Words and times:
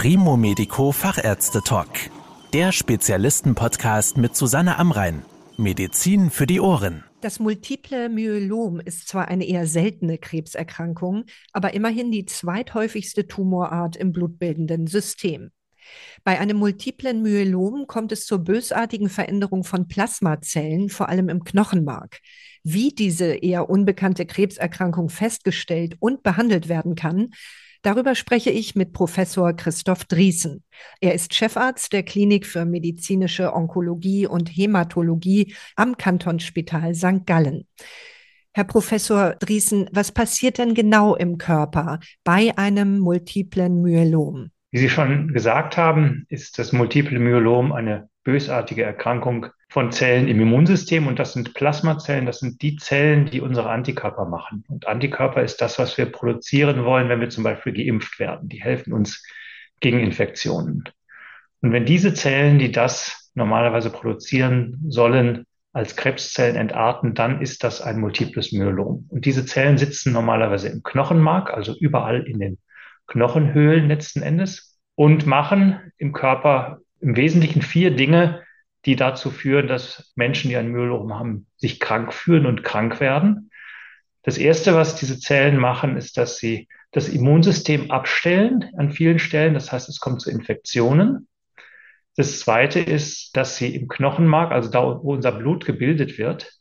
Primo 0.00 0.36
Medico 0.36 0.92
Fachärzte 0.92 1.60
Talk. 1.60 1.88
Der 2.52 2.70
Spezialisten-Podcast 2.70 4.16
mit 4.16 4.36
Susanne 4.36 4.78
Amrein. 4.78 5.24
Medizin 5.56 6.30
für 6.30 6.46
die 6.46 6.60
Ohren. 6.60 7.02
Das 7.20 7.40
multiple 7.40 8.08
Myelom 8.08 8.78
ist 8.78 9.08
zwar 9.08 9.26
eine 9.26 9.44
eher 9.44 9.66
seltene 9.66 10.16
Krebserkrankung, 10.16 11.24
aber 11.52 11.74
immerhin 11.74 12.12
die 12.12 12.26
zweithäufigste 12.26 13.26
Tumorart 13.26 13.96
im 13.96 14.12
blutbildenden 14.12 14.86
System. 14.86 15.50
Bei 16.22 16.38
einem 16.38 16.58
multiplen 16.58 17.20
Myelom 17.20 17.88
kommt 17.88 18.12
es 18.12 18.24
zur 18.24 18.38
bösartigen 18.38 19.08
Veränderung 19.08 19.64
von 19.64 19.88
Plasmazellen, 19.88 20.90
vor 20.90 21.08
allem 21.08 21.28
im 21.28 21.42
Knochenmark. 21.42 22.20
Wie 22.62 22.94
diese 22.94 23.34
eher 23.34 23.68
unbekannte 23.68 24.26
Krebserkrankung 24.26 25.08
festgestellt 25.08 25.96
und 25.98 26.22
behandelt 26.22 26.68
werden 26.68 26.94
kann, 26.94 27.30
Darüber 27.88 28.14
spreche 28.14 28.50
ich 28.50 28.74
mit 28.74 28.92
Professor 28.92 29.54
Christoph 29.54 30.04
Driesen. 30.04 30.62
Er 31.00 31.14
ist 31.14 31.32
Chefarzt 31.32 31.94
der 31.94 32.02
Klinik 32.02 32.44
für 32.44 32.66
medizinische 32.66 33.54
Onkologie 33.54 34.26
und 34.26 34.50
Hämatologie 34.50 35.54
am 35.74 35.96
Kantonsspital 35.96 36.94
St. 36.94 37.24
Gallen. 37.24 37.66
Herr 38.52 38.64
Professor 38.64 39.36
Driesen, 39.36 39.88
was 39.90 40.12
passiert 40.12 40.58
denn 40.58 40.74
genau 40.74 41.16
im 41.16 41.38
Körper 41.38 41.98
bei 42.24 42.52
einem 42.58 42.98
multiplen 42.98 43.80
Myelom? 43.80 44.50
Wie 44.70 44.78
Sie 44.78 44.90
schon 44.90 45.32
gesagt 45.32 45.78
haben, 45.78 46.26
ist 46.28 46.58
das 46.58 46.74
multiple 46.74 47.18
Myelom 47.18 47.72
eine 47.72 48.10
bösartige 48.28 48.82
Erkrankung 48.82 49.46
von 49.70 49.90
Zellen 49.90 50.28
im 50.28 50.38
Immunsystem 50.38 51.06
und 51.06 51.18
das 51.18 51.32
sind 51.32 51.54
Plasmazellen, 51.54 52.26
das 52.26 52.40
sind 52.40 52.60
die 52.60 52.76
Zellen, 52.76 53.24
die 53.24 53.40
unsere 53.40 53.70
Antikörper 53.70 54.26
machen. 54.26 54.64
Und 54.68 54.86
Antikörper 54.86 55.42
ist 55.42 55.62
das, 55.62 55.78
was 55.78 55.96
wir 55.96 56.12
produzieren 56.12 56.84
wollen, 56.84 57.08
wenn 57.08 57.22
wir 57.22 57.30
zum 57.30 57.42
Beispiel 57.42 57.72
geimpft 57.72 58.18
werden. 58.18 58.50
Die 58.50 58.60
helfen 58.60 58.92
uns 58.92 59.24
gegen 59.80 60.00
Infektionen. 60.00 60.84
Und 61.62 61.72
wenn 61.72 61.86
diese 61.86 62.12
Zellen, 62.12 62.58
die 62.58 62.70
das 62.70 63.30
normalerweise 63.32 63.88
produzieren 63.88 64.76
sollen, 64.88 65.46
als 65.72 65.96
Krebszellen 65.96 66.56
entarten, 66.56 67.14
dann 67.14 67.40
ist 67.40 67.64
das 67.64 67.80
ein 67.80 67.98
multiples 67.98 68.52
Myelom. 68.52 69.06
Und 69.08 69.24
diese 69.24 69.46
Zellen 69.46 69.78
sitzen 69.78 70.12
normalerweise 70.12 70.68
im 70.68 70.82
Knochenmark, 70.82 71.50
also 71.50 71.74
überall 71.80 72.26
in 72.26 72.40
den 72.40 72.58
Knochenhöhlen 73.06 73.88
letzten 73.88 74.20
Endes 74.20 74.78
und 74.96 75.24
machen 75.24 75.92
im 75.96 76.12
Körper 76.12 76.80
im 77.00 77.16
Wesentlichen 77.16 77.62
vier 77.62 77.90
Dinge, 77.90 78.42
die 78.84 78.96
dazu 78.96 79.30
führen, 79.30 79.66
dass 79.66 80.12
Menschen, 80.16 80.48
die 80.48 80.56
ein 80.56 80.68
Myelom 80.68 81.14
haben, 81.14 81.46
sich 81.56 81.80
krank 81.80 82.12
fühlen 82.12 82.46
und 82.46 82.64
krank 82.64 83.00
werden. 83.00 83.50
Das 84.22 84.38
Erste, 84.38 84.74
was 84.74 84.96
diese 84.96 85.18
Zellen 85.18 85.56
machen, 85.58 85.96
ist, 85.96 86.16
dass 86.16 86.38
sie 86.38 86.68
das 86.90 87.08
Immunsystem 87.08 87.90
abstellen 87.90 88.64
an 88.76 88.92
vielen 88.92 89.18
Stellen. 89.18 89.54
Das 89.54 89.72
heißt, 89.72 89.88
es 89.88 90.00
kommt 90.00 90.20
zu 90.20 90.30
Infektionen. 90.30 91.28
Das 92.16 92.40
Zweite 92.40 92.80
ist, 92.80 93.36
dass 93.36 93.56
sie 93.56 93.74
im 93.74 93.88
Knochenmark, 93.88 94.52
also 94.52 94.70
da, 94.70 94.82
wo 95.02 95.14
unser 95.14 95.32
Blut 95.32 95.64
gebildet 95.64 96.18
wird, 96.18 96.52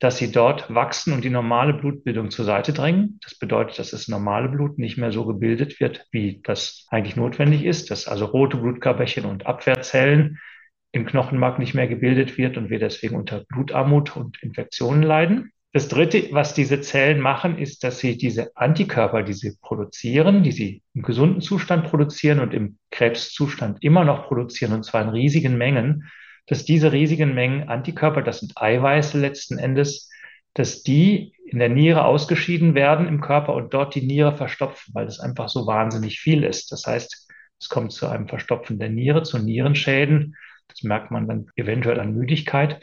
dass 0.00 0.16
sie 0.16 0.32
dort 0.32 0.74
wachsen 0.74 1.12
und 1.12 1.22
die 1.24 1.30
normale 1.30 1.74
Blutbildung 1.74 2.30
zur 2.30 2.46
Seite 2.46 2.72
drängen. 2.72 3.20
Das 3.22 3.38
bedeutet, 3.38 3.78
dass 3.78 3.90
das 3.90 4.08
normale 4.08 4.48
Blut 4.48 4.78
nicht 4.78 4.96
mehr 4.96 5.12
so 5.12 5.26
gebildet 5.26 5.78
wird, 5.78 6.06
wie 6.10 6.40
das 6.42 6.86
eigentlich 6.88 7.16
notwendig 7.16 7.64
ist, 7.64 7.90
dass 7.90 8.08
also 8.08 8.24
rote 8.24 8.56
Blutkörperchen 8.56 9.26
und 9.26 9.46
Abwehrzellen 9.46 10.38
im 10.92 11.06
Knochenmark 11.06 11.58
nicht 11.58 11.74
mehr 11.74 11.86
gebildet 11.86 12.38
wird 12.38 12.56
und 12.56 12.70
wir 12.70 12.78
deswegen 12.78 13.14
unter 13.14 13.44
Blutarmut 13.48 14.16
und 14.16 14.42
Infektionen 14.42 15.02
leiden. 15.02 15.52
Das 15.72 15.86
Dritte, 15.86 16.28
was 16.32 16.54
diese 16.54 16.80
Zellen 16.80 17.20
machen, 17.20 17.58
ist, 17.58 17.84
dass 17.84 18.00
sie 18.00 18.16
diese 18.16 18.56
Antikörper, 18.56 19.22
die 19.22 19.34
sie 19.34 19.56
produzieren, 19.60 20.42
die 20.42 20.50
sie 20.50 20.82
im 20.94 21.02
gesunden 21.02 21.42
Zustand 21.42 21.84
produzieren 21.84 22.40
und 22.40 22.54
im 22.54 22.78
Krebszustand 22.90 23.84
immer 23.84 24.04
noch 24.04 24.26
produzieren, 24.26 24.72
und 24.72 24.84
zwar 24.84 25.02
in 25.02 25.10
riesigen 25.10 25.58
Mengen, 25.58 26.10
dass 26.50 26.66
diese 26.66 26.92
riesigen 26.92 27.32
Mengen 27.34 27.70
Antikörper, 27.70 28.20
das 28.20 28.40
sind 28.40 28.60
Eiweiße 28.60 29.18
letzten 29.18 29.58
Endes, 29.58 30.10
dass 30.52 30.82
die 30.82 31.32
in 31.46 31.58
der 31.58 31.70
Niere 31.70 32.04
ausgeschieden 32.04 32.74
werden 32.74 33.08
im 33.08 33.22
Körper 33.22 33.54
und 33.54 33.72
dort 33.72 33.94
die 33.94 34.06
Niere 34.06 34.36
verstopfen, 34.36 34.92
weil 34.94 35.06
das 35.06 35.20
einfach 35.20 35.48
so 35.48 35.66
wahnsinnig 35.66 36.20
viel 36.20 36.44
ist. 36.44 36.70
Das 36.72 36.86
heißt, 36.86 37.28
es 37.58 37.68
kommt 37.68 37.92
zu 37.92 38.06
einem 38.06 38.28
Verstopfen 38.28 38.78
der 38.78 38.90
Niere, 38.90 39.22
zu 39.22 39.38
Nierenschäden 39.38 40.36
das 40.70 40.82
merkt 40.82 41.10
man 41.10 41.26
dann 41.28 41.50
eventuell 41.56 42.00
an 42.00 42.14
Müdigkeit. 42.14 42.80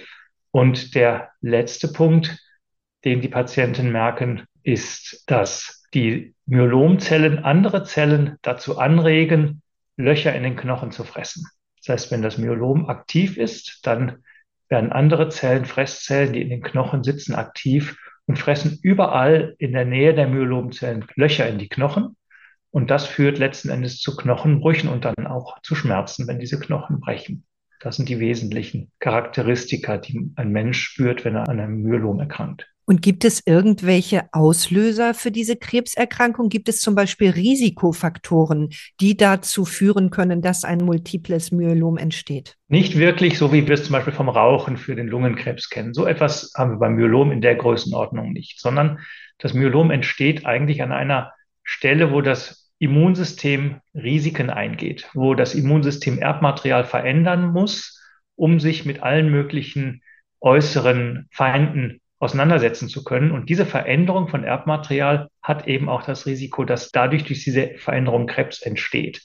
Und 0.51 0.95
der 0.95 1.31
letzte 1.41 1.87
Punkt, 1.87 2.37
den 3.05 3.21
die 3.21 3.27
Patienten 3.27 3.91
merken, 3.91 4.45
ist, 4.63 5.23
dass 5.27 5.83
die 5.93 6.35
Myelomzellen 6.45 7.39
andere 7.39 7.83
Zellen 7.83 8.37
dazu 8.41 8.77
anregen, 8.77 9.61
Löcher 9.95 10.35
in 10.35 10.43
den 10.43 10.55
Knochen 10.55 10.91
zu 10.91 11.03
fressen. 11.03 11.45
Das 11.87 11.93
heißt, 12.03 12.11
wenn 12.11 12.21
das 12.21 12.37
Myelom 12.37 12.89
aktiv 12.89 13.37
ist, 13.37 13.79
dann 13.83 14.23
werden 14.67 14.91
andere 14.91 15.29
Zellen, 15.29 15.63
Fresszellen, 15.63 16.33
die 16.33 16.41
in 16.41 16.49
den 16.49 16.61
Knochen 16.61 17.01
sitzen, 17.01 17.33
aktiv 17.33 17.97
und 18.25 18.37
fressen 18.37 18.77
überall 18.81 19.55
in 19.57 19.71
der 19.71 19.85
Nähe 19.85 20.13
der 20.13 20.27
Myelomzellen 20.27 21.05
Löcher 21.15 21.47
in 21.47 21.59
die 21.59 21.69
Knochen. 21.69 22.17
Und 22.71 22.91
das 22.91 23.07
führt 23.07 23.37
letzten 23.37 23.69
Endes 23.69 24.01
zu 24.01 24.17
Knochenbrüchen 24.17 24.89
und 24.89 25.05
dann 25.05 25.27
auch 25.27 25.61
zu 25.61 25.75
Schmerzen, 25.75 26.27
wenn 26.27 26.39
diese 26.39 26.59
Knochen 26.59 26.99
brechen. 26.99 27.45
Das 27.79 27.95
sind 27.95 28.09
die 28.09 28.19
wesentlichen 28.19 28.91
Charakteristika, 28.99 29.97
die 29.97 30.31
ein 30.35 30.51
Mensch 30.51 30.81
spürt, 30.81 31.23
wenn 31.23 31.35
er 31.35 31.47
an 31.47 31.61
einem 31.61 31.83
Myelom 31.83 32.19
erkrankt. 32.19 32.67
Und 32.89 33.01
gibt 33.01 33.25
es 33.25 33.45
irgendwelche 33.45 34.29
Auslöser 34.31 35.13
für 35.13 35.29
diese 35.29 35.57
Krebserkrankung? 35.57 36.47
Gibt 36.47 36.69
es 36.69 36.79
zum 36.79 36.95
Beispiel 36.95 37.31
Risikofaktoren, 37.31 38.69
die 39.01 39.17
dazu 39.17 39.65
führen 39.65 40.09
können, 40.09 40.41
dass 40.41 40.63
ein 40.63 40.77
multiples 40.77 41.51
Myelom 41.51 41.97
entsteht? 41.97 42.55
Nicht 42.69 42.97
wirklich, 42.97 43.37
so 43.37 43.51
wie 43.51 43.67
wir 43.67 43.73
es 43.73 43.83
zum 43.83 43.91
Beispiel 43.91 44.13
vom 44.13 44.29
Rauchen 44.29 44.77
für 44.77 44.95
den 44.95 45.09
Lungenkrebs 45.09 45.69
kennen. 45.69 45.93
So 45.93 46.05
etwas 46.05 46.53
haben 46.55 46.71
wir 46.71 46.77
beim 46.77 46.95
Myelom 46.95 47.33
in 47.33 47.41
der 47.41 47.55
Größenordnung 47.55 48.31
nicht, 48.31 48.61
sondern 48.61 48.99
das 49.37 49.53
Myelom 49.53 49.91
entsteht 49.91 50.45
eigentlich 50.45 50.81
an 50.81 50.93
einer 50.93 51.33
Stelle, 51.63 52.13
wo 52.13 52.21
das 52.21 52.71
Immunsystem 52.79 53.81
Risiken 53.95 54.49
eingeht, 54.49 55.09
wo 55.13 55.33
das 55.33 55.55
Immunsystem 55.55 56.19
Erbmaterial 56.19 56.85
verändern 56.85 57.51
muss, 57.51 58.01
um 58.35 58.61
sich 58.61 58.85
mit 58.85 59.03
allen 59.03 59.29
möglichen 59.29 60.03
äußeren 60.39 61.27
Feinden 61.31 61.99
auseinandersetzen 62.19 62.89
zu 62.89 63.03
können. 63.03 63.31
Und 63.31 63.49
diese 63.49 63.65
Veränderung 63.65 64.27
von 64.27 64.43
Erbmaterial 64.43 65.29
hat 65.41 65.67
eben 65.67 65.89
auch 65.89 66.03
das 66.03 66.25
Risiko, 66.25 66.63
dass 66.65 66.91
dadurch 66.91 67.25
durch 67.25 67.43
diese 67.43 67.77
Veränderung 67.77 68.27
Krebs 68.27 68.61
entsteht. 68.61 69.21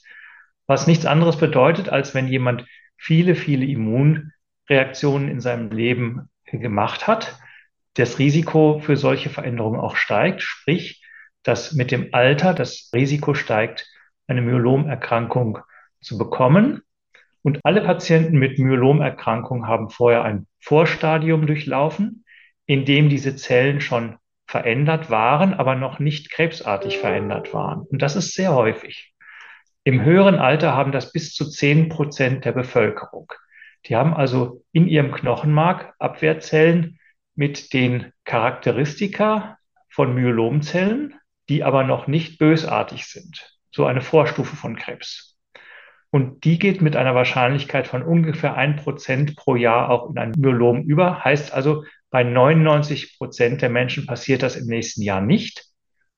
Was 0.67 0.87
nichts 0.87 1.05
anderes 1.05 1.37
bedeutet, 1.37 1.89
als 1.89 2.13
wenn 2.13 2.27
jemand 2.27 2.65
viele, 2.97 3.35
viele 3.35 3.65
Immunreaktionen 3.65 5.29
in 5.29 5.41
seinem 5.41 5.71
Leben 5.71 6.29
gemacht 6.45 7.07
hat, 7.07 7.37
das 7.95 8.19
Risiko 8.19 8.79
für 8.79 8.97
solche 8.97 9.29
Veränderungen 9.29 9.79
auch 9.79 9.95
steigt. 9.95 10.41
Sprich, 10.41 11.03
dass 11.43 11.73
mit 11.73 11.91
dem 11.91 12.09
Alter 12.13 12.53
das 12.53 12.89
Risiko 12.93 13.33
steigt, 13.33 13.87
eine 14.27 14.41
Myelomerkrankung 14.41 15.59
zu 16.01 16.17
bekommen. 16.17 16.81
Und 17.41 17.59
alle 17.63 17.81
Patienten 17.81 18.37
mit 18.37 18.57
Myelomerkrankung 18.57 19.67
haben 19.67 19.89
vorher 19.89 20.23
ein 20.23 20.47
Vorstadium 20.61 21.45
durchlaufen, 21.45 22.22
in 22.65 22.85
dem 22.85 23.09
diese 23.09 23.35
Zellen 23.35 23.81
schon 23.81 24.17
verändert 24.47 25.09
waren, 25.09 25.53
aber 25.53 25.75
noch 25.75 25.99
nicht 25.99 26.31
krebsartig 26.31 26.97
verändert 26.97 27.53
waren. 27.53 27.81
Und 27.81 28.01
das 28.01 28.15
ist 28.15 28.33
sehr 28.33 28.53
häufig. 28.53 29.13
Im 29.83 30.03
höheren 30.03 30.35
Alter 30.35 30.73
haben 30.73 30.91
das 30.91 31.11
bis 31.11 31.33
zu 31.33 31.49
zehn 31.49 31.89
Prozent 31.89 32.45
der 32.45 32.53
Bevölkerung. 32.53 33.31
Die 33.85 33.95
haben 33.95 34.13
also 34.13 34.63
in 34.71 34.87
ihrem 34.87 35.11
Knochenmark 35.11 35.93
Abwehrzellen 35.99 36.99
mit 37.35 37.73
den 37.73 38.13
Charakteristika 38.23 39.57
von 39.89 40.13
Myelomzellen, 40.13 41.15
die 41.49 41.63
aber 41.63 41.83
noch 41.83 42.07
nicht 42.07 42.39
bösartig 42.39 43.05
sind. 43.05 43.57
So 43.71 43.85
eine 43.85 44.01
Vorstufe 44.01 44.55
von 44.55 44.77
Krebs. 44.77 45.37
Und 46.11 46.45
die 46.45 46.59
geht 46.59 46.81
mit 46.81 46.95
einer 46.95 47.15
Wahrscheinlichkeit 47.15 47.87
von 47.87 48.03
ungefähr 48.03 48.55
ein 48.55 48.75
Prozent 48.75 49.35
pro 49.35 49.55
Jahr 49.55 49.89
auch 49.89 50.11
in 50.11 50.19
ein 50.19 50.33
Myelom 50.37 50.83
über. 50.83 51.23
Heißt 51.23 51.51
also, 51.53 51.83
bei 52.13 52.23
99 52.23 53.17
Prozent 53.17 53.63
der 53.63 53.71
Menschen 53.71 54.05
passiert 54.05 54.43
das 54.43 54.55
im 54.55 54.67
nächsten 54.67 55.01
Jahr 55.01 55.19
nicht. 55.19 55.65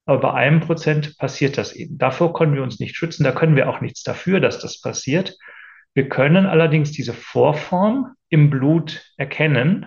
Aber 0.04 0.20
bei 0.20 0.34
einem 0.34 0.60
Prozent 0.60 1.18
passiert 1.18 1.58
das 1.58 1.72
eben. 1.72 1.98
Davor 1.98 2.34
können 2.34 2.54
wir 2.54 2.64
uns 2.64 2.82
nicht 2.82 2.98
schützen. 2.98 3.24
Da 3.24 3.32
können 3.32 3.56
wir 3.56 3.70
auch 3.70 3.80
nichts 3.80 4.04
dafür, 4.04 4.42
dass 4.42 4.60
das 4.60 4.82
passiert. 4.82 5.38
Wir 5.94 6.10
können 6.10 6.48
allerdings 6.48 6.92
diese 6.92 7.14
Vorform 7.14 8.14
im 8.28 8.50
Blut 8.50 9.10
erkennen 9.16 9.86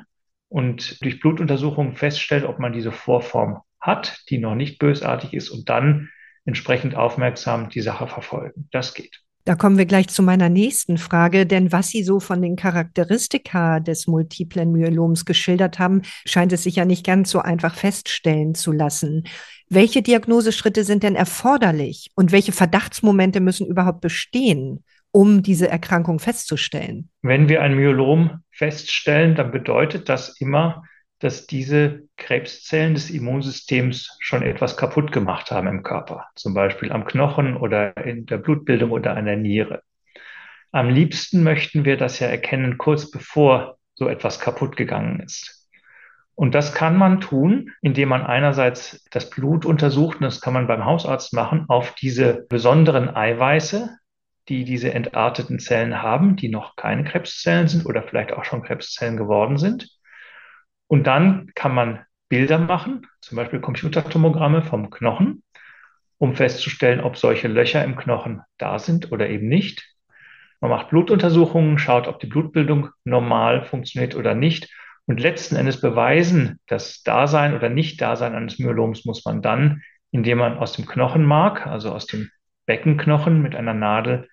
und 0.49 1.05
durch 1.05 1.21
Blutuntersuchungen 1.21 1.95
feststellen, 1.95 2.47
ob 2.47 2.59
man 2.59 2.73
diese 2.73 2.91
Vorform 2.91 3.61
hat, 3.79 4.23
die 4.31 4.39
noch 4.39 4.55
nicht 4.55 4.79
bösartig 4.79 5.35
ist 5.35 5.51
und 5.51 5.69
dann 5.69 6.09
entsprechend 6.47 6.95
aufmerksam 6.95 7.69
die 7.69 7.83
Sache 7.83 8.09
verfolgen. 8.09 8.67
Das 8.73 8.95
geht. 8.95 9.21
Da 9.49 9.55
kommen 9.55 9.79
wir 9.79 9.87
gleich 9.87 10.09
zu 10.09 10.23
meiner 10.23 10.51
nächsten 10.51 10.99
Frage, 10.99 11.47
denn 11.47 11.73
was 11.73 11.89
Sie 11.89 12.03
so 12.03 12.21
von 12.21 12.43
den 12.43 12.55
Charakteristika 12.55 13.81
des 13.81 14.07
multiplen 14.07 14.73
Myeloms 14.73 15.25
geschildert 15.25 15.79
haben, 15.79 16.03
scheint 16.27 16.53
es 16.53 16.65
sich 16.65 16.77
ja 16.77 16.85
nicht 16.85 17.07
ganz 17.07 17.31
so 17.31 17.39
einfach 17.39 17.75
feststellen 17.75 18.55
zu 18.55 18.73
lassen. 18.73 19.25
Welche 19.71 20.03
Diagnoseschritte 20.03 20.85
sind 20.85 21.03
denn 21.03 21.15
erforderlich 21.15 22.11
und 22.15 22.31
welche 22.31 22.53
Verdachtsmomente 22.53 23.41
müssen 23.41 23.67
überhaupt 23.67 24.03
bestehen, 24.03 24.85
um 25.13 25.43
diese 25.43 25.71
Erkrankung 25.71 26.19
festzustellen? 26.19 27.09
Wenn 27.23 27.49
wir 27.49 27.63
ein 27.63 27.75
Myelom 27.75 28.43
feststellen, 28.51 29.35
dann 29.35 29.51
bedeutet 29.51 30.11
das 30.11 30.39
immer, 30.43 30.83
dass 31.19 31.47
diese 31.47 32.03
Krebszellen 32.17 32.95
des 32.95 33.11
Immunsystems 33.11 34.17
schon 34.21 34.43
etwas 34.43 34.77
kaputt 34.77 35.13
gemacht 35.13 35.51
haben 35.51 35.67
im 35.67 35.83
Körper, 35.83 36.29
zum 36.35 36.55
Beispiel 36.55 36.93
am 36.93 37.05
Knochen 37.05 37.57
oder 37.57 37.97
in 37.97 38.27
der 38.27 38.39
Blutbildung 38.39 38.91
oder 38.91 39.17
an 39.17 39.25
der 39.25 39.37
Niere. 39.37 39.83
Am 40.71 40.91
liebsten 40.91 41.43
möchten 41.43 41.85
wir 41.85 41.97
das 41.97 42.19
ja 42.21 42.29
erkennen, 42.29 42.79
kurz 42.79 43.11
bevor 43.11 43.79
so 43.95 44.09
etwas 44.09 44.39
kaputt 44.39 44.77
gegangen 44.77 45.21
ist. 45.21 45.67
Und 46.35 46.55
das 46.55 46.73
kann 46.73 46.97
man 46.97 47.21
tun, 47.21 47.73
indem 47.83 48.11
man 48.11 48.25
einerseits 48.25 49.05
das 49.11 49.29
Blut 49.29 49.67
untersucht, 49.67 50.19
und 50.19 50.23
das 50.23 50.41
kann 50.41 50.55
man 50.55 50.69
beim 50.69 50.85
Hausarzt 50.85 51.33
machen, 51.33 51.65
auf 51.67 51.97
diese 51.97 52.47
besonderen 52.49 53.09
Eiweiße, 53.09 53.91
die 54.49 54.65
diese 54.65 54.95
entarteten 54.95 55.59
Zellen 55.59 56.01
haben, 56.01 56.37
die 56.37 56.49
noch 56.49 56.77
keine 56.77 57.03
Krebszellen 57.03 57.67
sind 57.67 57.87
oder 57.87 58.05
vielleicht 58.05 58.33
auch 58.33 58.45
schon 58.45 58.63
Krebszellen 58.63 59.17
geworden 59.17 59.59
sind. 59.59 59.98
Und 60.89 61.07
dann 61.07 61.51
kann 61.55 61.75
man 61.75 62.01
Bilder 62.29 62.59
machen, 62.59 63.07
zum 63.21 63.37
Beispiel 63.37 63.61
Computertomogramme 63.61 64.63
vom 64.63 64.91
Knochen, 64.91 65.43
um 66.19 66.35
festzustellen, 66.35 67.01
ob 67.01 67.17
solche 67.17 67.49
Löcher 67.49 67.85
im 67.85 67.97
Knochen 67.97 68.43
da 68.59 68.79
sind 68.79 69.13
oder 69.13 69.29
eben 69.29 69.49
nicht. 69.49 69.95
Man 70.61 70.71
macht 70.71 70.91
Blutuntersuchungen, 70.91 71.79
schaut, 71.79 72.09
ob 72.09 72.19
die 72.19 72.27
Blutbildung 72.27 72.91
normal 73.05 73.65
funktioniert 73.65 74.17
oder 74.17 74.35
nicht. 74.35 74.69
Und 75.07 75.21
letzten 75.21 75.57
Endes 75.57 75.81
beweisen, 75.81 76.59
das 76.67 77.03
Dasein 77.03 77.55
oder 77.55 77.69
Nicht-Dasein 77.69 78.35
eines 78.35 78.59
Myeloms 78.59 79.05
muss 79.05 79.25
man 79.25 79.41
dann, 79.41 79.83
indem 80.11 80.39
man 80.39 80.59
aus 80.59 80.73
dem 80.73 80.85
Knochenmark, 80.85 81.67
also 81.67 81.93
aus 81.93 82.07
dem 82.07 82.31
Beckenknochen 82.67 83.41
mit 83.41 83.55
einer 83.55 83.73
Nadel 83.73 84.29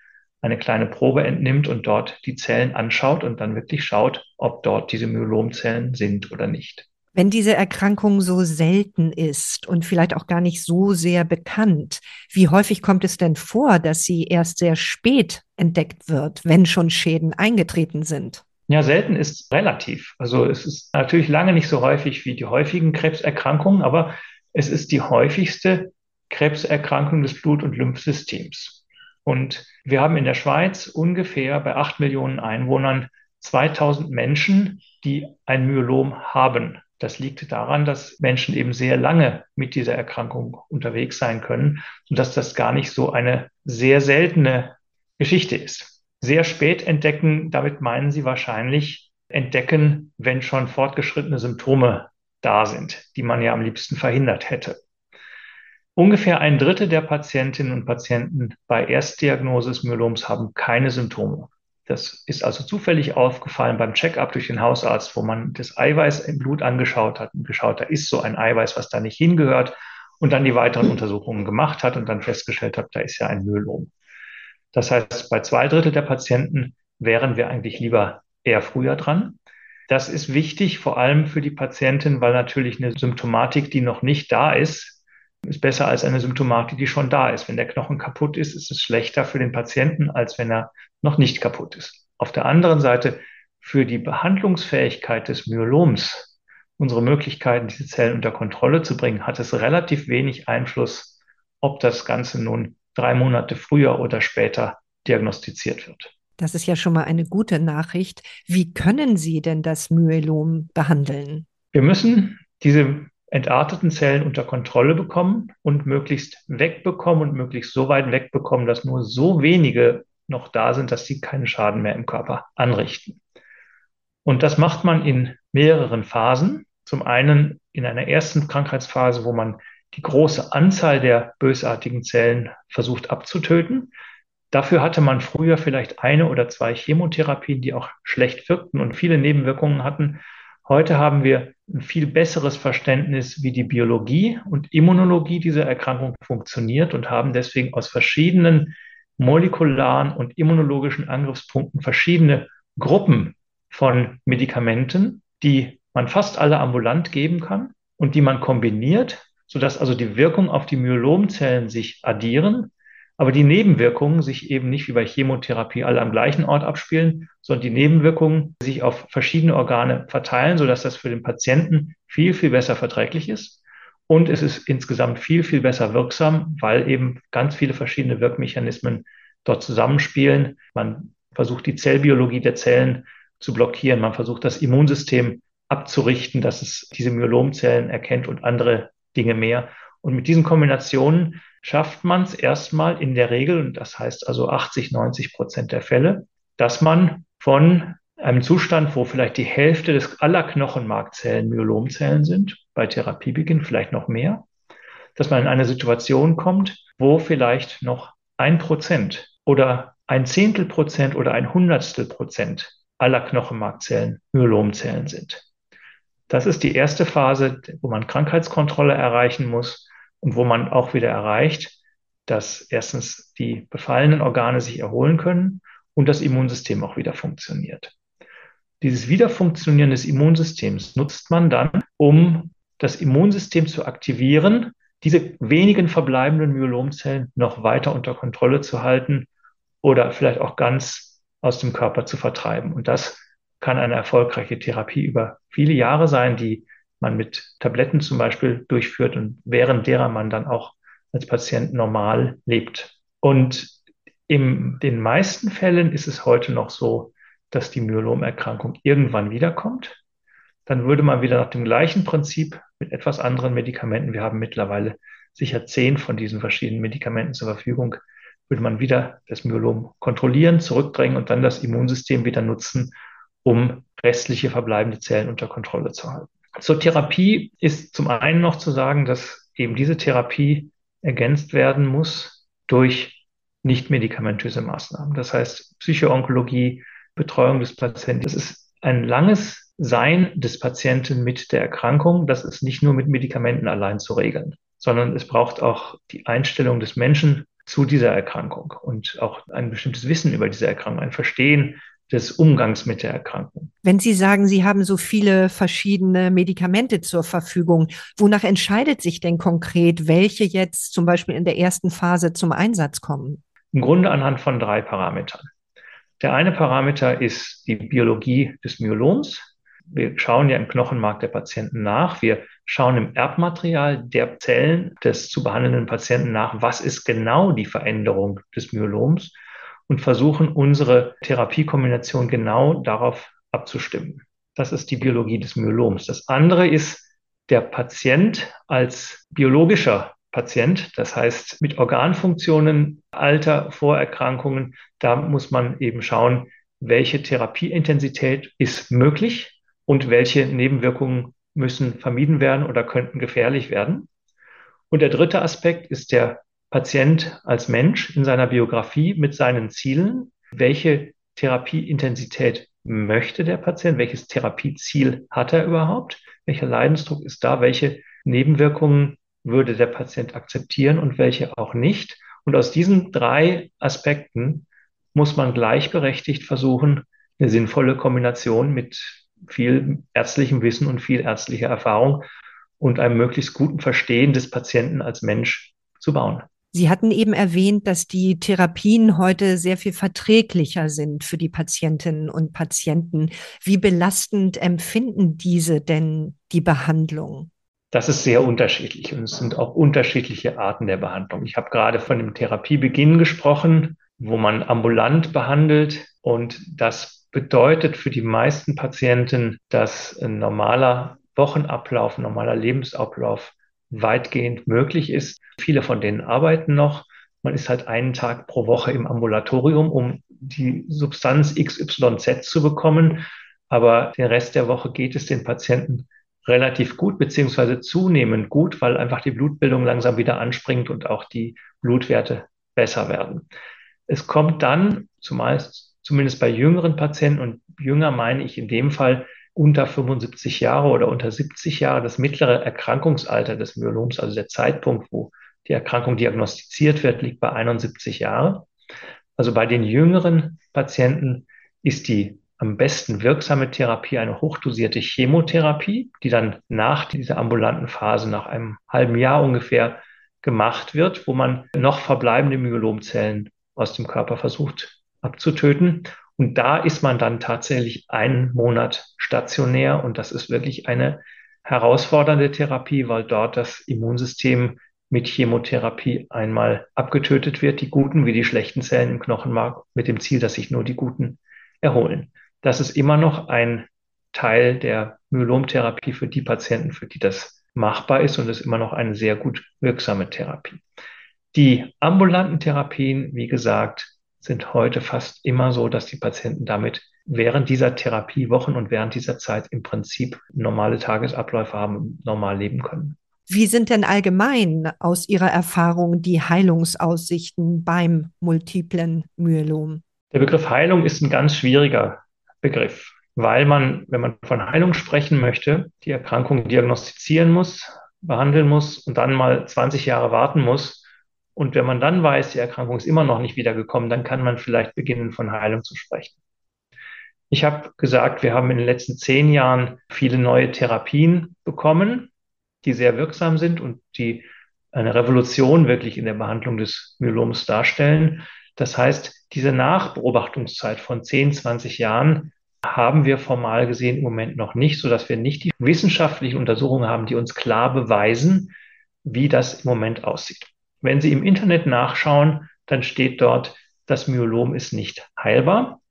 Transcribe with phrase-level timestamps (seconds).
[0.46, 4.92] eine kleine Probe entnimmt und dort die Zellen anschaut und dann wirklich schaut, ob dort
[4.92, 6.88] diese Myelomzellen sind oder nicht.
[7.14, 12.00] Wenn diese Erkrankung so selten ist und vielleicht auch gar nicht so sehr bekannt,
[12.30, 16.90] wie häufig kommt es denn vor, dass sie erst sehr spät entdeckt wird, wenn schon
[16.90, 18.44] Schäden eingetreten sind?
[18.68, 20.14] Ja, selten ist relativ.
[20.20, 24.14] Also es ist natürlich lange nicht so häufig wie die häufigen Krebserkrankungen, aber
[24.54, 25.92] es ist die häufigste
[26.30, 28.85] Krebserkrankung des Blut- und Lymphsystems.
[29.26, 35.66] Und wir haben in der Schweiz ungefähr bei acht Millionen Einwohnern 2000 Menschen, die ein
[35.66, 36.80] Myelom haben.
[37.00, 42.20] Das liegt daran, dass Menschen eben sehr lange mit dieser Erkrankung unterwegs sein können und
[42.20, 44.76] dass das gar nicht so eine sehr seltene
[45.18, 46.04] Geschichte ist.
[46.22, 52.10] Sehr spät entdecken, damit meinen Sie wahrscheinlich entdecken, wenn schon fortgeschrittene Symptome
[52.42, 54.78] da sind, die man ja am liebsten verhindert hätte.
[55.96, 61.48] Ungefähr ein Drittel der Patientinnen und Patienten bei Erstdiagnose des Myeloms haben keine Symptome.
[61.86, 66.38] Das ist also zufällig aufgefallen beim Check-up durch den Hausarzt, wo man das Eiweiß im
[66.38, 69.74] Blut angeschaut hat und geschaut, da ist so ein Eiweiß, was da nicht hingehört
[70.20, 73.46] und dann die weiteren Untersuchungen gemacht hat und dann festgestellt hat, da ist ja ein
[73.46, 73.90] Myelom.
[74.74, 79.40] Das heißt, bei zwei Drittel der Patienten wären wir eigentlich lieber eher früher dran.
[79.88, 84.30] Das ist wichtig, vor allem für die Patientin, weil natürlich eine Symptomatik, die noch nicht
[84.32, 84.95] da ist,
[85.48, 87.48] ist besser als eine Symptomatik, die schon da ist.
[87.48, 90.72] Wenn der Knochen kaputt ist, ist es schlechter für den Patienten, als wenn er
[91.02, 92.08] noch nicht kaputt ist.
[92.18, 93.20] Auf der anderen Seite,
[93.60, 96.40] für die Behandlungsfähigkeit des Myeloms,
[96.78, 101.20] unsere Möglichkeiten, diese Zellen unter Kontrolle zu bringen, hat es relativ wenig Einfluss,
[101.62, 104.78] ob das Ganze nun drei Monate früher oder später
[105.08, 106.16] diagnostiziert wird.
[106.38, 108.22] Das ist ja schon mal eine gute Nachricht.
[108.46, 111.48] Wie können Sie denn das Myelom behandeln?
[111.72, 118.12] Wir müssen diese entarteten Zellen unter Kontrolle bekommen und möglichst wegbekommen und möglichst so weit
[118.12, 122.46] wegbekommen, dass nur so wenige noch da sind, dass sie keinen Schaden mehr im Körper
[122.56, 123.22] anrichten.
[124.24, 126.66] Und das macht man in mehreren Phasen.
[126.86, 129.58] Zum einen in einer ersten Krankheitsphase, wo man
[129.94, 133.92] die große Anzahl der bösartigen Zellen versucht abzutöten.
[134.52, 139.18] Dafür hatte man früher vielleicht eine oder zwei Chemotherapien, die auch schlecht wirkten und viele
[139.18, 140.22] Nebenwirkungen hatten.
[140.68, 146.96] Heute haben wir ein viel besseres Verständnis, wie die Biologie und Immunologie dieser Erkrankung funktioniert
[146.96, 148.76] und haben deswegen aus verschiedenen
[149.18, 152.48] molekularen und immunologischen Angriffspunkten verschiedene
[152.80, 153.36] Gruppen
[153.70, 159.94] von Medikamenten, die man fast alle ambulant geben kann und die man kombiniert, sodass also
[159.94, 162.72] die Wirkung auf die Myelomzellen sich addieren
[163.18, 167.62] aber die Nebenwirkungen sich eben nicht wie bei Chemotherapie alle am gleichen Ort abspielen, sondern
[167.62, 172.76] die Nebenwirkungen sich auf verschiedene Organe verteilen, sodass das für den Patienten viel, viel besser
[172.76, 173.64] verträglich ist.
[174.08, 179.06] Und es ist insgesamt viel, viel besser wirksam, weil eben ganz viele verschiedene Wirkmechanismen
[179.46, 180.60] dort zusammenspielen.
[180.74, 183.06] Man versucht die Zellbiologie der Zellen
[183.40, 184.00] zu blockieren.
[184.00, 189.70] Man versucht das Immunsystem abzurichten, dass es diese Myelomzellen erkennt und andere Dinge mehr.
[190.02, 194.50] Und mit diesen Kombinationen schafft man es erstmal in der Regel, und das heißt also
[194.50, 200.22] 80, 90 Prozent der Fälle, dass man von einem Zustand, wo vielleicht die Hälfte des
[200.22, 204.44] aller Knochenmarkzellen Myelomzellen sind, bei Therapiebeginn vielleicht noch mehr,
[205.16, 211.16] dass man in eine Situation kommt, wo vielleicht noch ein Prozent oder ein Zehntel Prozent
[211.16, 215.44] oder ein Hundertstel Prozent aller Knochenmarkzellen Myelomzellen sind.
[216.28, 219.90] Das ist die erste Phase, wo man Krankheitskontrolle erreichen muss
[220.26, 221.80] und wo man auch wieder erreicht,
[222.26, 225.62] dass erstens die befallenen Organe sich erholen können
[225.94, 227.96] und das Immunsystem auch wieder funktioniert.
[228.82, 234.72] Dieses Wiederfunktionieren des Immunsystems nutzt man dann, um das Immunsystem zu aktivieren,
[235.04, 239.28] diese wenigen verbleibenden Myelomzellen noch weiter unter Kontrolle zu halten
[239.82, 242.74] oder vielleicht auch ganz aus dem Körper zu vertreiben.
[242.74, 243.22] Und das
[243.60, 246.66] kann eine erfolgreiche Therapie über viele Jahre sein, die
[247.00, 250.74] man mit Tabletten zum Beispiel durchführt und während derer man dann auch
[251.12, 253.00] als Patient normal lebt.
[253.20, 253.70] Und
[254.28, 257.14] in den meisten Fällen ist es heute noch so,
[257.52, 260.04] dass die Myelomerkrankung irgendwann wiederkommt.
[260.66, 264.98] Dann würde man wieder nach dem gleichen Prinzip mit etwas anderen Medikamenten, wir haben mittlerweile
[265.34, 267.96] sicher zehn von diesen verschiedenen Medikamenten zur Verfügung,
[268.50, 272.92] würde man wieder das Myelom kontrollieren, zurückdrängen und dann das Immunsystem wieder nutzen,
[273.44, 276.35] um restliche verbleibende Zellen unter Kontrolle zu halten.
[276.60, 280.72] Zur Therapie ist zum einen noch zu sagen, dass eben diese Therapie
[281.02, 283.26] ergänzt werden muss durch
[283.64, 285.16] nicht-medikamentöse Maßnahmen.
[285.16, 286.84] Das heißt, Psychoonkologie,
[287.16, 288.24] Betreuung des Patienten.
[288.24, 292.28] Das ist ein langes Sein des Patienten mit der Erkrankung.
[292.28, 296.80] Das ist nicht nur mit Medikamenten allein zu regeln, sondern es braucht auch die Einstellung
[296.80, 301.82] des Menschen zu dieser Erkrankung und auch ein bestimmtes Wissen über diese Erkrankung, ein Verstehen
[302.12, 303.72] des Umgangs mit der Erkrankung.
[303.82, 309.38] Wenn Sie sagen, Sie haben so viele verschiedene Medikamente zur Verfügung, wonach entscheidet sich denn
[309.38, 313.44] konkret, welche jetzt zum Beispiel in der ersten Phase zum Einsatz kommen?
[313.72, 315.42] Im Grunde anhand von drei Parametern.
[316.22, 319.42] Der eine Parameter ist die Biologie des Myeloms.
[319.88, 322.22] Wir schauen ja im Knochenmark der Patienten nach.
[322.22, 327.66] Wir schauen im Erbmaterial der Zellen des zu behandelnden Patienten nach, was ist genau die
[327.66, 329.34] Veränderung des Myeloms
[329.88, 334.22] und versuchen unsere Therapiekombination genau darauf abzustimmen.
[334.56, 336.06] Das ist die Biologie des Myeloms.
[336.06, 337.02] Das andere ist
[337.50, 344.76] der Patient als biologischer Patient, das heißt mit Organfunktionen, Alter, Vorerkrankungen.
[345.00, 346.48] Da muss man eben schauen,
[346.80, 354.10] welche Therapieintensität ist möglich und welche Nebenwirkungen müssen vermieden werden oder könnten gefährlich werden.
[354.90, 360.32] Und der dritte Aspekt ist der Patient als Mensch in seiner Biografie mit seinen Zielen.
[360.52, 363.98] Welche Therapieintensität möchte der Patient?
[363.98, 366.22] Welches Therapieziel hat er überhaupt?
[366.46, 367.62] Welcher Leidensdruck ist da?
[367.62, 372.18] Welche Nebenwirkungen würde der Patient akzeptieren und welche auch nicht?
[372.44, 374.68] Und aus diesen drei Aspekten
[375.14, 377.04] muss man gleichberechtigt versuchen,
[377.40, 379.00] eine sinnvolle Kombination mit
[379.48, 382.24] viel ärztlichem Wissen und viel ärztlicher Erfahrung
[382.78, 386.44] und einem möglichst guten Verstehen des Patienten als Mensch zu bauen.
[386.76, 392.30] Sie hatten eben erwähnt, dass die Therapien heute sehr viel verträglicher sind für die Patientinnen
[392.30, 393.30] und Patienten.
[393.64, 397.50] Wie belastend empfinden diese denn die Behandlung?
[397.92, 401.46] Das ist sehr unterschiedlich und es sind auch unterschiedliche Arten der Behandlung.
[401.46, 408.10] Ich habe gerade von dem Therapiebeginn gesprochen, wo man ambulant behandelt und das bedeutet für
[408.10, 413.54] die meisten Patienten, dass ein normaler Wochenablauf, normaler Lebensablauf
[414.02, 415.42] weitgehend möglich ist.
[415.60, 417.06] Viele von denen arbeiten noch.
[417.44, 423.26] Man ist halt einen Tag pro Woche im Ambulatorium, um die Substanz XYZ zu bekommen.
[423.70, 426.08] Aber den Rest der Woche geht es den Patienten
[426.48, 431.56] relativ gut, beziehungsweise zunehmend gut, weil einfach die Blutbildung langsam wieder anspringt und auch die
[431.82, 433.50] Blutwerte besser werden.
[434.08, 439.26] Es kommt dann zumeist, zumindest bei jüngeren Patienten und jünger meine ich in dem Fall
[439.56, 445.08] unter 75 Jahre oder unter 70 Jahre das mittlere Erkrankungsalter des Myeloms, also der Zeitpunkt,
[445.12, 445.32] wo
[445.68, 448.60] die Erkrankung diagnostiziert wird, liegt bei 71 Jahren.
[449.38, 451.48] Also bei den jüngeren Patienten
[451.82, 458.30] ist die am besten wirksame Therapie eine hochdosierte Chemotherapie, die dann nach dieser ambulanten Phase,
[458.30, 460.02] nach einem halben Jahr ungefähr,
[460.42, 466.04] gemacht wird, wo man noch verbleibende Myelomzellen aus dem Körper versucht abzutöten.
[466.38, 471.22] Und da ist man dann tatsächlich einen Monat stationär und das ist wirklich eine
[471.64, 478.44] herausfordernde Therapie, weil dort das Immunsystem mit Chemotherapie einmal abgetötet wird, die guten wie die
[478.44, 481.40] schlechten Zellen im Knochenmark, mit dem Ziel, dass sich nur die guten
[481.82, 482.32] erholen.
[482.62, 483.88] Das ist immer noch ein
[484.34, 488.94] Teil der Myelomtherapie für die Patienten, für die das machbar ist und ist immer noch
[488.94, 490.82] eine sehr gut wirksame Therapie.
[491.56, 494.15] Die ambulanten Therapien, wie gesagt,
[494.46, 499.38] sind heute fast immer so, dass die Patienten damit während dieser Therapiewochen und während dieser
[499.38, 503.18] Zeit im Prinzip normale Tagesabläufe haben und normal leben können.
[503.48, 510.02] Wie sind denn allgemein aus Ihrer Erfahrung die Heilungsaussichten beim multiplen Myelom?
[510.34, 512.20] Der Begriff Heilung ist ein ganz schwieriger
[512.62, 517.88] Begriff, weil man, wenn man von Heilung sprechen möchte, die Erkrankung diagnostizieren muss,
[518.22, 521.05] behandeln muss und dann mal 20 Jahre warten muss,
[521.56, 524.58] Und wenn man dann weiß, die Erkrankung ist immer noch nicht wiedergekommen, dann kann man
[524.58, 526.36] vielleicht beginnen, von Heilung zu sprechen.
[527.50, 532.30] Ich habe gesagt, wir haben in den letzten zehn Jahren viele neue Therapien bekommen,
[532.84, 534.44] die sehr wirksam sind und die
[534.92, 538.44] eine Revolution wirklich in der Behandlung des Myeloms darstellen.
[538.76, 542.52] Das heißt, diese Nachbeobachtungszeit von 10, 20 Jahren
[542.86, 547.26] haben wir formal gesehen im Moment noch nicht, sodass wir nicht die wissenschaftlichen Untersuchungen haben,
[547.26, 548.74] die uns klar beweisen,
[549.24, 550.75] wie das im Moment aussieht.
[551.06, 553.76] Wenn Sie im Internet nachschauen, dann steht dort,
[554.08, 556.02] das Myelom ist nicht heilbar.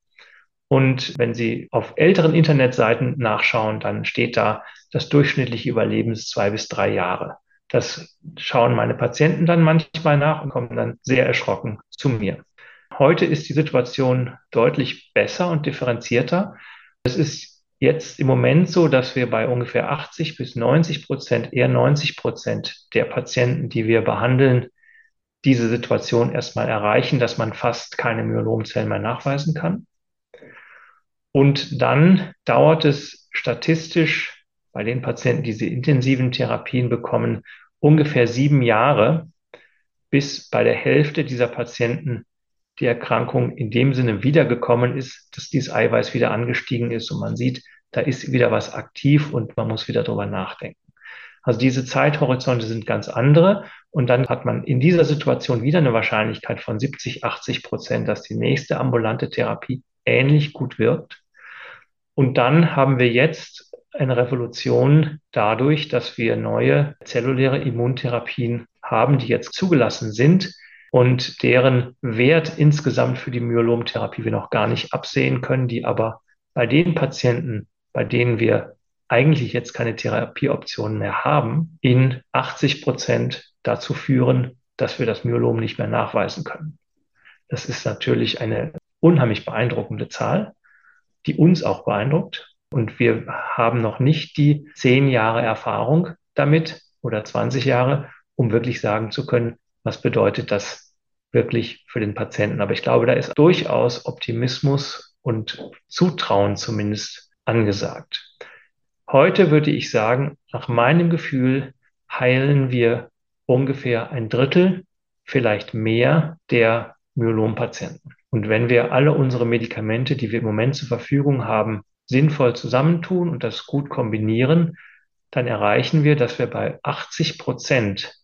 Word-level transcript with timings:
Und 0.69 1.19
wenn 1.19 1.35
Sie 1.35 1.69
auf 1.71 1.95
älteren 1.97 2.35
Internetseiten 2.35 3.17
nachschauen, 3.19 3.81
dann 3.81 4.05
steht 4.05 4.37
da, 4.37 4.63
das 4.93 5.09
durchschnittliche 5.09 5.69
Überleben 5.71 6.13
ist 6.13 6.31
zwei 6.31 6.51
bis 6.51 6.69
drei 6.69 6.93
Jahre. 6.93 7.39
Das 7.69 8.19
schauen 8.37 8.75
meine 8.75 8.95
Patienten 8.95 9.47
dann 9.47 9.63
manchmal 9.63 10.17
nach 10.17 10.43
und 10.43 10.51
kommen 10.51 10.77
dann 10.77 10.99
sehr 11.03 11.27
erschrocken 11.27 11.81
zu 11.91 12.09
mir. 12.09 12.45
Heute 12.97 13.25
ist 13.25 13.49
die 13.49 13.55
Situation 13.55 14.39
deutlich 14.53 15.13
besser 15.13 15.51
und 15.51 15.67
differenzierter. 15.67 16.57
Es 17.03 17.17
ist 17.17 17.65
jetzt 17.81 18.21
im 18.21 18.29
Moment 18.29 18.71
so, 18.71 18.87
dass 18.87 19.17
wir 19.17 19.29
bei 19.29 19.49
ungefähr 19.49 19.91
80 19.91 20.37
bis 20.37 20.55
90 20.55 21.07
Prozent, 21.07 21.53
eher 21.53 21.69
90 21.69 22.17
Prozent 22.17 22.87
der 22.95 23.05
Patienten, 23.05 23.69
die 23.69 23.87
wir 23.87 24.03
behandeln, 24.03 24.69
diese 25.45 25.69
Situation 25.69 26.33
erstmal 26.33 26.69
erreichen, 26.69 27.19
dass 27.19 27.39
man 27.39 27.53
fast 27.53 27.99
keine 27.99 28.25
Myelomzellen 28.25 28.89
mehr 28.89 28.99
nachweisen 28.99 29.55
kann. 29.55 29.87
Und 31.33 31.83
dann 31.83 32.33
dauert 32.45 32.85
es 32.85 33.29
statistisch 33.33 34.45
bei 34.73 34.85
den 34.85 35.03
Patienten, 35.03 35.43
die 35.43 35.53
diese 35.53 35.67
intensiven 35.67 36.33
Therapien 36.33 36.89
bekommen, 36.89 37.43
ungefähr 37.81 38.27
sieben 38.27 38.63
Jahre, 38.63 39.29
bis 40.11 40.49
bei 40.49 40.65
der 40.65 40.75
Hälfte 40.75 41.25
dieser 41.25 41.49
Patienten 41.49 42.25
die 42.79 42.87
Erkrankung 42.87 43.57
in 43.57 43.71
dem 43.71 43.95
Sinne 43.95 44.23
wiedergekommen 44.23 44.97
ist, 44.97 45.29
dass 45.37 45.49
dieses 45.49 45.73
Eiweiß 45.73 46.15
wieder 46.15 46.31
angestiegen 46.31 46.91
ist 46.91 47.11
und 47.11 47.21
man 47.21 47.37
sieht, 47.37 47.63
da 47.91 48.01
ist 48.01 48.33
wieder 48.33 48.51
was 48.51 48.75
aktiv 48.75 49.33
und 49.33 49.57
man 49.57 49.69
muss 49.69 49.87
wieder 49.87 50.03
drüber 50.03 50.27
nachdenken. 50.27 50.81
Also 51.43 51.61
diese 51.61 51.85
Zeithorizonte 51.85 52.67
sind 52.67 52.87
ganz 52.87 53.09
andere. 53.09 53.65
Und 53.95 54.09
dann 54.09 54.27
hat 54.27 54.45
man 54.45 54.65
in 54.65 54.81
dieser 54.81 55.05
Situation 55.05 55.63
wieder 55.63 55.79
eine 55.79 55.93
Wahrscheinlichkeit 55.93 56.61
von 56.61 56.81
70, 56.81 57.23
80 57.23 57.63
Prozent, 57.63 58.09
dass 58.09 58.23
die 58.23 58.35
nächste 58.35 58.81
ambulante 58.81 59.31
Therapie 59.31 59.85
ähnlich 60.05 60.53
gut 60.53 60.81
wirkt. 60.81 61.23
Und 62.15 62.37
dann 62.37 62.75
haben 62.75 62.99
wir 62.99 63.09
jetzt 63.13 63.73
eine 63.93 64.17
Revolution 64.17 65.21
dadurch, 65.31 65.87
dass 65.87 66.19
wir 66.19 66.35
neue 66.35 66.97
zelluläre 67.05 67.59
Immuntherapien 67.59 68.67
haben, 68.83 69.19
die 69.19 69.29
jetzt 69.29 69.55
zugelassen 69.55 70.11
sind 70.11 70.53
und 70.91 71.41
deren 71.45 71.95
Wert 72.03 72.59
insgesamt 72.59 73.19
für 73.19 73.31
die 73.31 73.39
Myelomtherapie 73.39 74.25
wir 74.25 74.33
noch 74.33 74.51
gar 74.51 74.67
nicht 74.67 74.93
absehen 74.93 75.41
können, 75.41 75.69
die 75.69 75.85
aber 75.85 76.21
bei 76.53 76.67
den 76.67 76.97
Patienten, 76.97 77.69
bei 77.93 78.03
denen 78.03 78.41
wir 78.41 78.75
eigentlich 79.07 79.53
jetzt 79.53 79.73
keine 79.73 79.95
Therapieoptionen 79.95 80.99
mehr 80.99 81.25
haben, 81.25 81.79
in 81.81 82.23
80 82.33 82.83
Prozent 82.83 83.54
dazu 83.65 83.95
führen, 83.95 84.61
dass 84.77 85.01
wir 85.01 85.07
das 85.07 85.25
Myelom 85.25 85.59
nicht 85.59 85.79
mehr 85.79 85.89
nachweisen 85.89 86.45
können. 86.45 86.79
Das 87.49 87.67
ist 87.67 87.85
natürlich 87.85 88.41
eine 88.41 88.73
unheimlich 89.01 89.45
beeindruckende 89.45 90.09
Zahl, 90.09 90.55
die 91.27 91.35
uns 91.35 91.63
auch 91.63 91.85
beeindruckt. 91.85 92.55
Und 92.71 92.99
wir 92.99 93.27
haben 93.29 93.81
noch 93.81 93.99
nicht 93.99 94.37
die 94.37 94.69
zehn 94.75 95.09
Jahre 95.09 95.43
Erfahrung 95.43 96.11
damit 96.35 96.83
oder 97.03 97.25
20 97.25 97.65
Jahre, 97.65 98.11
um 98.35 98.51
wirklich 98.51 98.81
sagen 98.81 99.11
zu 99.11 99.27
können, 99.27 99.57
was 99.83 100.01
bedeutet 100.01 100.51
das 100.51 100.95
wirklich 101.31 101.85
für 101.89 102.01
den 102.01 102.15
Patienten. 102.15 102.61
Aber 102.61 102.73
ich 102.73 102.83
glaube, 102.83 103.07
da 103.07 103.13
ist 103.13 103.33
durchaus 103.37 104.07
Optimismus 104.07 105.17
und 105.23 105.71
Zutrauen 105.89 106.57
zumindest 106.57 107.31
angesagt. 107.45 108.37
Heute 109.11 109.51
würde 109.51 109.71
ich 109.71 109.91
sagen, 109.91 110.39
nach 110.53 110.69
meinem 110.69 111.11
Gefühl 111.11 111.75
heilen 112.11 112.71
wir 112.71 113.11
ungefähr 113.47 114.11
ein 114.11 114.29
Drittel, 114.29 114.85
vielleicht 115.25 115.75
mehr 115.75 116.39
der 116.51 116.97
Myelompatienten. 117.15 118.15
Und 118.31 118.49
wenn 118.49 118.69
wir 118.69 118.93
alle 118.93 119.13
unsere 119.13 119.47
Medikamente, 119.47 120.17
die 120.17 120.33
wir 120.33 120.41
im 120.41 120.45
Moment 120.45 120.75
zur 120.75 120.89
Verfügung 120.89 121.45
haben, 121.45 121.83
sinnvoll 122.07 122.55
zusammentun 122.57 123.29
und 123.29 123.45
das 123.45 123.67
gut 123.67 123.89
kombinieren, 123.89 124.77
dann 125.31 125.47
erreichen 125.47 126.05
wir, 126.05 126.17
dass 126.17 126.39
wir 126.39 126.47
bei 126.47 126.79
80 126.83 127.39
Prozent 127.39 128.15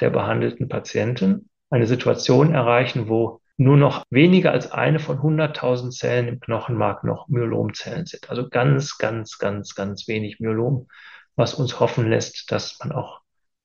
der 0.00 0.10
behandelten 0.10 0.68
Patienten 0.68 1.48
eine 1.70 1.86
Situation 1.86 2.54
erreichen, 2.54 3.08
wo 3.08 3.40
nur 3.56 3.76
noch 3.76 4.04
weniger 4.10 4.52
als 4.52 4.72
eine 4.72 4.98
von 4.98 5.18
100.000 5.18 5.90
Zellen 5.90 6.28
im 6.28 6.40
Knochenmark 6.40 7.04
noch 7.04 7.28
Myelomzellen 7.28 8.06
sind. 8.06 8.30
Also 8.30 8.48
ganz, 8.48 8.98
ganz, 8.98 9.38
ganz, 9.38 9.74
ganz 9.74 10.08
wenig 10.08 10.40
Myelom, 10.40 10.88
was 11.36 11.54
uns 11.54 11.78
hoffen 11.78 12.08
lässt, 12.08 12.50
dass 12.50 12.78
man 12.80 12.92
auch 12.92 13.19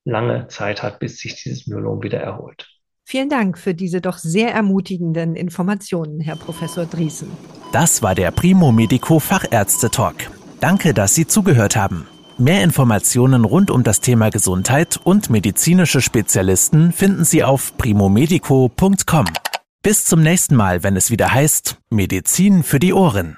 lange 0.06 0.48
Zeit 0.48 0.82
hat, 0.82 1.00
bis 1.00 1.18
sich 1.18 1.44
dieses 1.44 1.68
Myelom 1.68 2.02
wieder 2.02 2.20
erholt. 2.20 2.70
Vielen 3.08 3.30
Dank 3.30 3.58
für 3.60 3.76
diese 3.76 4.02
doch 4.02 4.18
sehr 4.18 4.52
ermutigenden 4.54 5.36
Informationen, 5.36 6.20
Herr 6.22 6.36
Professor 6.36 6.86
Driesen. 6.86 7.30
Das 7.72 8.02
war 8.02 8.16
der 8.16 8.32
Primo 8.32 8.72
Medico 8.72 9.20
Fachärzte 9.20 9.92
Talk. 9.92 10.16
Danke, 10.60 10.94
dass 10.94 11.14
Sie 11.14 11.28
zugehört 11.28 11.76
haben. 11.76 12.08
Mehr 12.38 12.64
Informationen 12.64 13.46
rund 13.46 13.70
um 13.70 13.84
das 13.84 14.02
Thema 14.02 14.30
Gesundheit 14.30 15.00
und 15.04 15.30
medizinische 15.30 16.02
Spezialisten 16.02 16.92
finden 16.92 17.24
Sie 17.24 17.44
auf 17.44 17.78
primomedico.com. 17.78 19.26
Bis 19.84 20.04
zum 20.06 20.24
nächsten 20.24 20.56
Mal, 20.56 20.82
wenn 20.82 20.96
es 20.96 21.12
wieder 21.12 21.32
heißt 21.32 21.78
Medizin 21.92 22.64
für 22.64 22.80
die 22.80 22.94
Ohren. 22.94 23.38